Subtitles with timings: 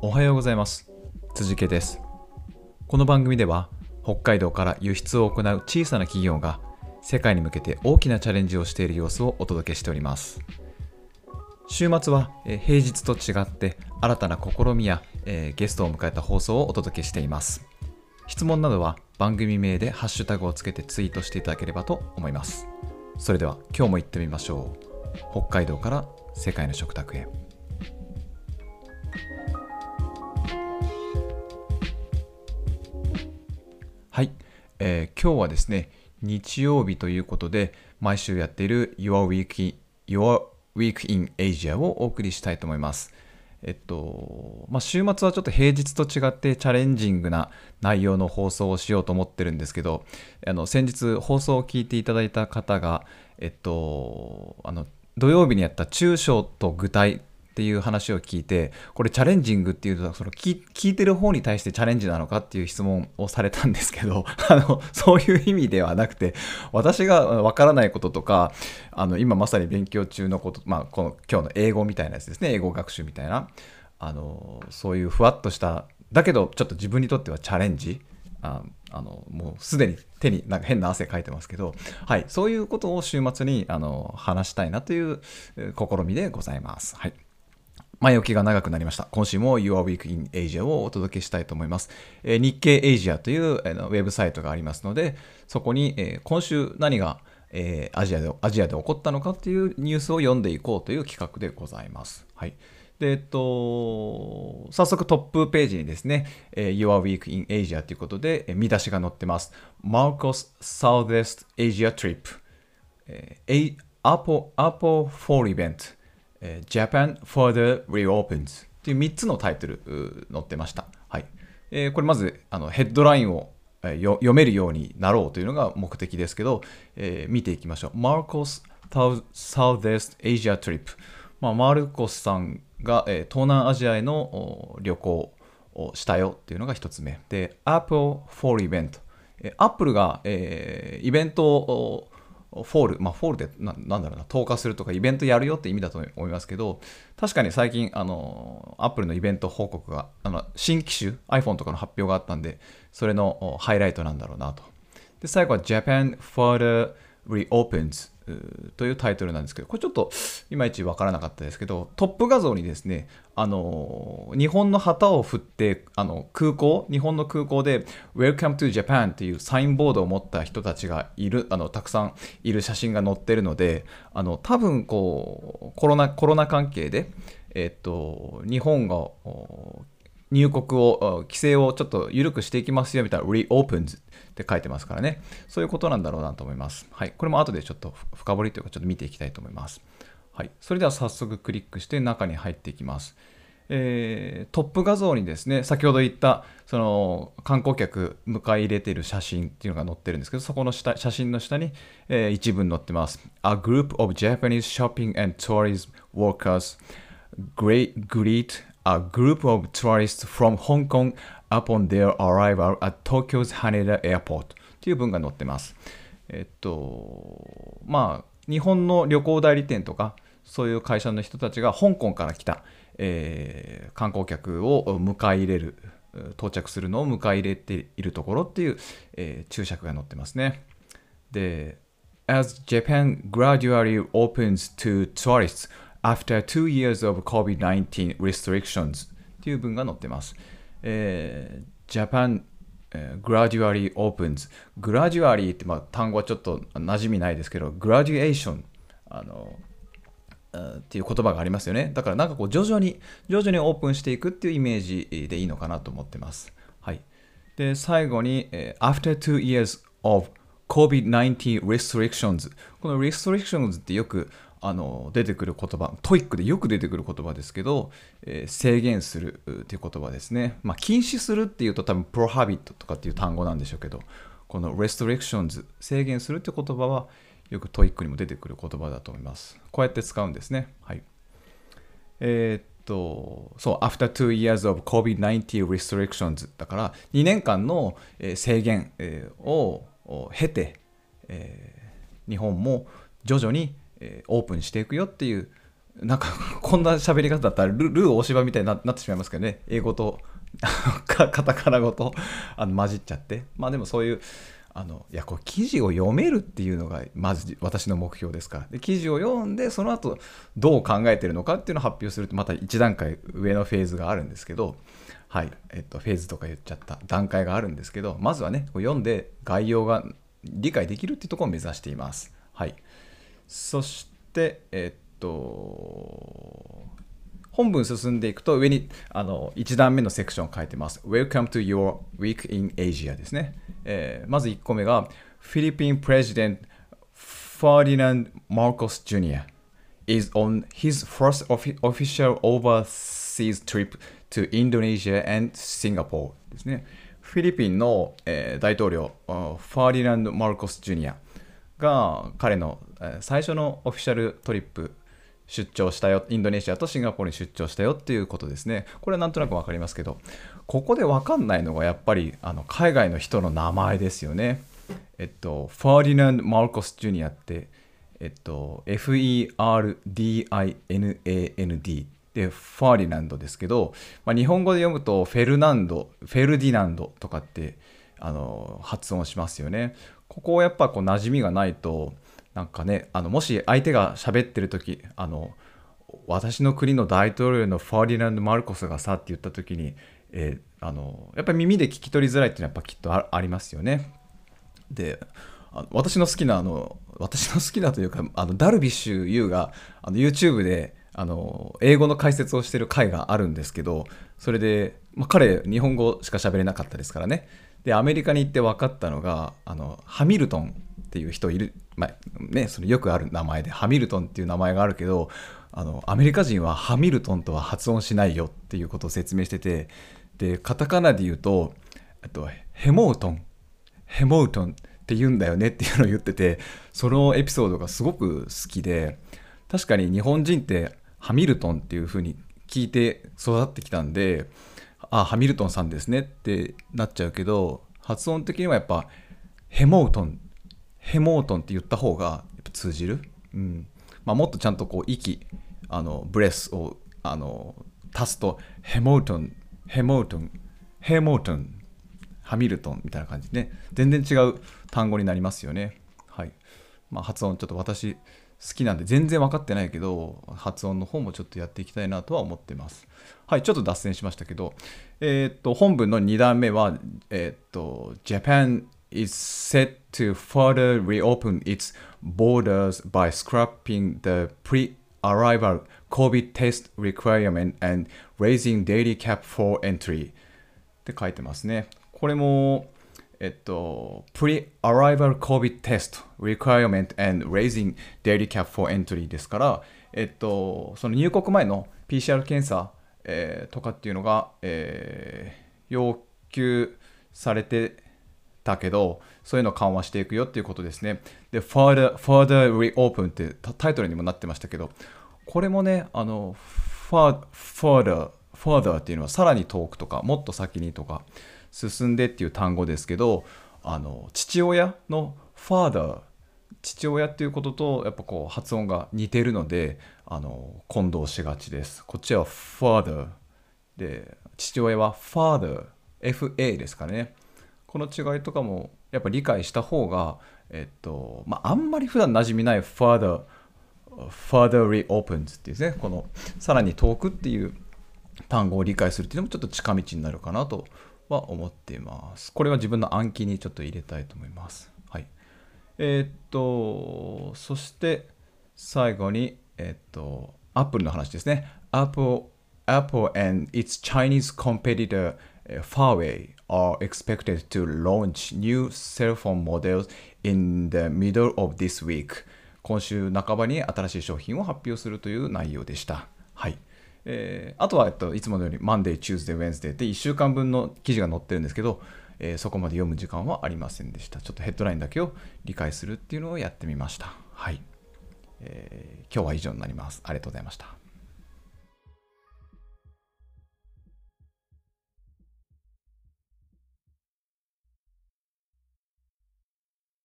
[0.00, 0.88] おはようございます。
[1.34, 2.00] 辻家です。
[2.86, 3.68] この番組では
[4.04, 6.60] 北海道から輸出を行う小さな企業が
[7.02, 10.40] 世界に向けて大きなチャレンジをしている様子をお届けしております。
[11.66, 17.66] 週末は平日と違って新たな試みや、えゲストを迎えた放送をお届けしています。
[18.28, 22.68] 質問などは番組名でハッシュタグをつけてツイートしていただければと思います。
[23.18, 24.88] それでは今日も行ってみましょう。
[25.32, 27.26] 北海道から世界の食卓へ。
[34.18, 34.32] はい、
[34.80, 39.76] えー今日はですね日曜日ということで毎週やっている Your Week,
[40.08, 40.42] Your
[40.74, 43.14] Week in Asia をお送りしたいと思います。
[43.62, 47.50] えっと、まあ、週末はちょっと平日と違ってチャレンジングな
[47.80, 50.04] 内容の放送をしようと思ってるんですけど、
[50.44, 53.04] あの先日放送を聞いていただいた方が、
[53.38, 57.20] えっと、あの土曜日にやった抽象と具体
[57.58, 66.34] っていう話を聞いて、これチャレンジングっていうと、その聞聞いてる方に対してチャレンジなのかっていう質問をされたんですけど、 あの、そういう意味ではなくて、
[66.70, 68.52] 私がわからないこととか、
[68.92, 73.48] あの、今まさに勉強中のこと、まあ、この今日の英語みたいなやつですね、英語学習みたいな、
[73.98, 78.00] あの、そういうふわっとした、だけどちょっと自分にとってはチャレンジ、
[78.40, 81.74] ああのもうすでに手になんか変な汗かいてますけど、
[82.06, 85.20] はい、そういうことを週末にあの話したいなという
[85.56, 86.96] 試みでございます。
[86.96, 87.27] はい。
[88.00, 89.08] 前置きが長くなりました。
[89.10, 91.90] 今週も Your Week in Asia をお届けしたいと思います。
[92.22, 95.16] えー日経 Asia というあのウェブサイトがありますので、
[95.48, 97.18] そこに、えー今週何が、
[97.50, 102.24] えーアジアでアジアで起こったのかっていうニュースを読んでいこうという企画でございます。
[102.36, 102.54] はい。
[103.00, 109.52] で、えっと、早速トップページにですね、えー Your Week in Asia ということで、えー見出しが載ってます。
[109.84, 112.18] Marcos Southeast Asia Trip、
[113.08, 115.97] えー Apple, Apple Fall Event、
[116.40, 120.86] えー Japan Further Reopens っていう3つのタイトルう載ってました。
[121.08, 121.26] はい。
[121.70, 123.50] えーこれまずあのヘッドラインを
[123.82, 126.62] えー読めるようになろうというのが目的ですけど、
[126.96, 127.98] えー見ていきましょう。
[127.98, 128.62] Marcos
[129.32, 130.80] Southeast Asia Trip。
[131.40, 135.32] まあ、マルコスさんが、えー東南アジアへの旅行
[135.74, 137.20] をしたよっていうのが一つ目。
[137.28, 139.00] で、Apple Fall Event。
[139.40, 142.07] えー Apple が、えーイベントを
[142.52, 146.80] fall、まあ、 fall でななんだろうな、投下するとかイベントやるよって意味だと思いますけど、
[147.16, 152.58] 確かに最近、あの、アップルのイベント報告が、あの新機種、iPhone とかの発表があったんで、
[152.92, 154.62] それのハイライトなんだろうなと。
[155.20, 156.92] で、最後は Japan Further
[157.28, 158.10] Reopens
[158.76, 160.10] というタイトルなんですけど、これちょっと
[160.50, 167.86] いまいちわからなかったですけど、トップ画像にですね、あの日本の旗を振って、あの空港、日本の空港で
[168.16, 177.10] Welcome to Japan というサインボードを持った人たちがいる、あのたくさんいる写真が載ってるので、あの多分こうコロナコロナ関係で、
[177.54, 179.08] えっと、日本が
[180.30, 184.00] 入国を、規制をちょっと緩くしていきますよみたいな reopens っ
[184.34, 185.22] て書いてますからね。
[185.48, 186.86] そういうことなんだろうなと思います。
[186.90, 187.12] はい。
[187.16, 189.80] これも後でちょっと深掘りというかちょっと見ていきたいと思います。
[190.32, 190.50] はい。
[190.60, 193.16] それでは早速クリックして中に入っていきます。
[193.70, 201.72] えートップ画像にですね、先ほど言ったその観光客迎え入れている写真っていうのが載ってるんですけど、そこの下写真の下に、
[202.08, 203.20] えー一文載ってます。
[203.42, 206.78] A group of Japanese shopping and tourism workers
[207.56, 211.12] great greet a group of tourists from Hong Kong
[211.50, 215.76] upon their arrival at Tokyo's Haneda Airport という文が載ってます。
[216.30, 222.64] えっと、まあ、日本の旅行代理店とか、そういう会社の人たちが香港から来た、
[222.96, 225.74] えー観光客を迎え入れる、
[226.32, 228.78] 到着するのを迎え入れているところっていう、
[229.18, 230.64] えー注釈が載ってますね。
[231.30, 231.76] で、
[232.26, 235.68] As Japan gradually opens to tourists
[236.02, 240.34] after two years of COVID-19 restrictions っていう文が載ってます。
[240.82, 242.42] えー Japan
[243.22, 248.62] gradually opens gradually って、まあ、単語はちょっと馴染みないですけど graduation
[249.10, 249.56] あの
[250.54, 251.90] っていう言葉がありますよね。
[251.94, 256.52] だからなんかこう徐々に徐々にオープンしていくっていうイメージでいいのかなと思ってます。
[256.80, 257.02] はい。
[257.56, 258.48] で、最後に、
[258.80, 260.30] After two years of
[260.68, 267.90] COVID-19 restrictions この restrictions ってよくあの出てくる言葉、 TOEIC でよく出てくる言葉ですけど、
[268.22, 270.58] えー制限するっていう言葉ですね。
[270.62, 274.00] まあ、禁止するっていうと多分 prohibit とかっていう単語なんでしょうけど、
[274.48, 277.06] この restrictions 制限するって言葉は
[277.50, 279.58] よく TOEIC にも出てくる言葉だと思います。
[279.70, 280.74] こうやって使うんですね。
[280.82, 281.02] はい。
[282.20, 287.96] えーっと、そう、after two years of COVID-19 restrictions だから、2年間の
[288.34, 288.92] 制限
[289.40, 289.84] を
[290.32, 290.80] 経て、
[291.28, 291.74] え
[292.28, 292.86] 日本も
[293.24, 295.48] 徐々にえオープンしていくよっていう
[296.02, 296.28] なんか
[296.62, 299.62] こんな喋り方だったらルルー大芝みたいになってしまいますけどね。
[299.68, 300.20] 英語と
[301.06, 302.14] カタカナ語と
[302.56, 303.44] あの混じっちゃって。
[303.56, 304.20] まあでもそういう
[304.74, 308.66] あのいやこう記事を読めるっていうのがまず私の目標ですから。
[308.70, 310.18] で記事を読んでその後
[310.56, 314.76] どう考えてるのかっていうのを発表するとまた一段階上のフェーズがあるんですけど。
[315.26, 315.50] はい。
[315.70, 318.16] えっとフェーズとか言っちゃった段階があるんですけど。
[318.20, 320.04] まずはねこう読んで概要が
[320.44, 322.32] 理解できるっていうところを目指しています。
[322.52, 322.76] はい。
[323.48, 326.86] そしてえっと
[327.50, 331.00] 本文進んでいくと上にあの1段目のセクションを書いてます。
[331.04, 333.58] Welcome to your week in Asia ですね。
[333.84, 335.08] えー、まず1個目が
[335.42, 336.58] Philippine President
[337.14, 339.42] Ferdinand Marcos Jr.
[340.06, 343.98] is on his first official overseas trip
[344.30, 346.86] to Indonesia and Singapore ですね。
[347.20, 351.16] フィリピンの、えー、大統領ファーディナンド・マルコス・ジュニア
[351.78, 352.78] が彼の、
[353.20, 354.92] 最初のオフィシャルトリップ
[355.46, 358.84] 出張したよ、インドネシアとシンガポールに出張したよっていうことですね。
[359.00, 360.18] これはなんとなく分かりますけど、
[360.66, 364.62] ここで分かんないのがやっぱりあの海外の人の名前ですよね。
[365.18, 367.68] えっと、ファーディナンド・マルコス・ジュニアって、
[368.20, 370.06] えっと、F-E-R-D-I-N-A-N-D
[372.34, 373.94] で、ファーディナンドですけど、
[374.24, 377.78] まあ、日本語で読むとフェルナンド、フェルディナンドとかって
[378.20, 379.94] あの発音しますよね。
[380.38, 382.14] ここをやっぱこう馴染みがないと、
[382.54, 385.52] なんかねあのもし相手が喋ってる時あの
[386.26, 389.94] 私の国の大統領のファーディナンド・マルコスがさって言った時に、
[390.32, 394.12] えー、あのやっぱり耳で聞き取りづらいっていうのはやっぱきっとありますよね。
[394.90, 395.20] で
[395.72, 404.06] あの私の好きなあの私の好きなというかあのダルビッシュ有があの YouTube であの英語の解説をしてる回があるんですけど
[404.38, 407.48] それで、まあ、彼日本語しか喋れなかったですからね
[407.84, 410.74] でアメリカに行って分かったのがあのハミルトン
[411.06, 411.74] っていう人いる。
[411.96, 415.30] まあね、そのよくある名前でハミルトンっていう名前があるけど
[415.72, 419.88] あのアメリカ人はハミルトンとは発音しないよっていうことを説明してて
[420.38, 421.74] でカタカナで言うと
[422.32, 423.42] とヘモートン
[424.06, 426.58] ヘモートンって言うんだよねっていうのを言ってて
[426.92, 429.18] そのエピソードがすごく好きで
[429.68, 432.36] 確かに日本人ってハミルトンっていう風に
[432.68, 434.48] 聞いて育ってきたんで
[435.10, 439.06] あハミルトンさんですねってなっちゃうけど発音的にはやっぱ
[439.68, 440.40] ヘモートン
[440.98, 443.20] ヘモートンって言った方が通じる、
[443.54, 443.86] うん。
[444.24, 445.46] まあ、もっとちゃんとこう息
[445.88, 447.74] あのブレスをあの
[448.14, 449.54] 足すとヘモートン
[449.86, 450.50] ヘモートン
[451.00, 451.74] ヘモートン
[452.42, 453.72] ハミルトンみたいな感じでね。
[453.92, 454.54] 全然違う
[454.90, 456.00] 単語になりますよね。
[456.26, 456.52] はい。
[457.10, 458.16] まあ、発音ちょっと私
[458.60, 463.06] 好きなんで全然分かってないけど発音の方もちょっとやっていきたいなとは思ってます
[463.46, 464.74] はいちょっと脱線しましたけど
[465.20, 466.98] えー、っと本文の2段目は
[467.30, 477.76] えー、っと Japan is set to further reopen its borders by scrapping the pre-arrival COVID test requirement
[477.80, 478.08] and
[478.38, 480.32] raising daily cap for entry っ
[481.04, 481.86] て書いてますね。
[482.12, 482.86] これも、
[483.40, 487.94] えっと、pre-arrival COVID test requirement and raising
[488.24, 489.82] daily cap for entry ですから、
[490.12, 492.90] えっと、その入国前の PCR 検査、
[493.24, 496.96] えー、とかっていうのが、えー、要求
[497.32, 497.96] されて
[498.64, 501.20] たけど、そういうのを緩和していくよっていうことですね。
[501.52, 504.90] で、further, further reopen ってタイトルにもなってましたけど、
[505.46, 506.56] これもね、あの、
[507.08, 511.22] further, further っていうのはさらに遠くとか、もっと先にとか、
[511.70, 513.44] 進んでっていう単語ですけど、
[513.82, 516.20] あの、父親の father
[516.82, 522.04] 父親っていうこととやっぱこう発音が似てるのであの混同しがちです。
[522.04, 523.28] こっちは father
[523.96, 525.86] で父親は father
[526.20, 527.34] FA ですかね。
[527.86, 530.38] この違いとかもやっぱ理解した方が、
[530.70, 533.42] えっとまあ、あんまり普段馴染みない further
[534.28, 536.26] further reopens っていうねこの
[536.58, 537.72] さらに遠くっていう
[538.48, 540.86] 単語を理解するっていうのもちょっと近道になるかなと
[541.28, 545.26] は思っていますこれは自分の暗記にちょっと入れたいと思いますはい
[545.98, 548.28] えー、っとそして
[548.74, 552.42] 最後にえー、っと Apple の話ですね Apple
[552.86, 555.34] Apple and its Chinese competitor
[555.68, 560.08] Huawei are expected to launch new cell phone models
[560.42, 562.44] in the middle of this week
[562.82, 566.26] 今週半ばに新しい商品を発表するという内容でした。
[566.54, 566.78] はい。
[567.30, 572.00] えー、あとは、えっと、いつものように Monday, Tuesday, Wednesday で1週間分の記事が載ってるんですけど、
[572.38, 574.40] えー、そこまで読む時間はありませんでした。
[574.40, 575.32] ちょっとヘッドラインだけを
[575.66, 577.34] 理解するっていうのをやってみました。
[577.52, 577.82] はい。
[578.60, 580.22] えー、今日は以上になります。
[580.24, 581.07] ありがとうございました。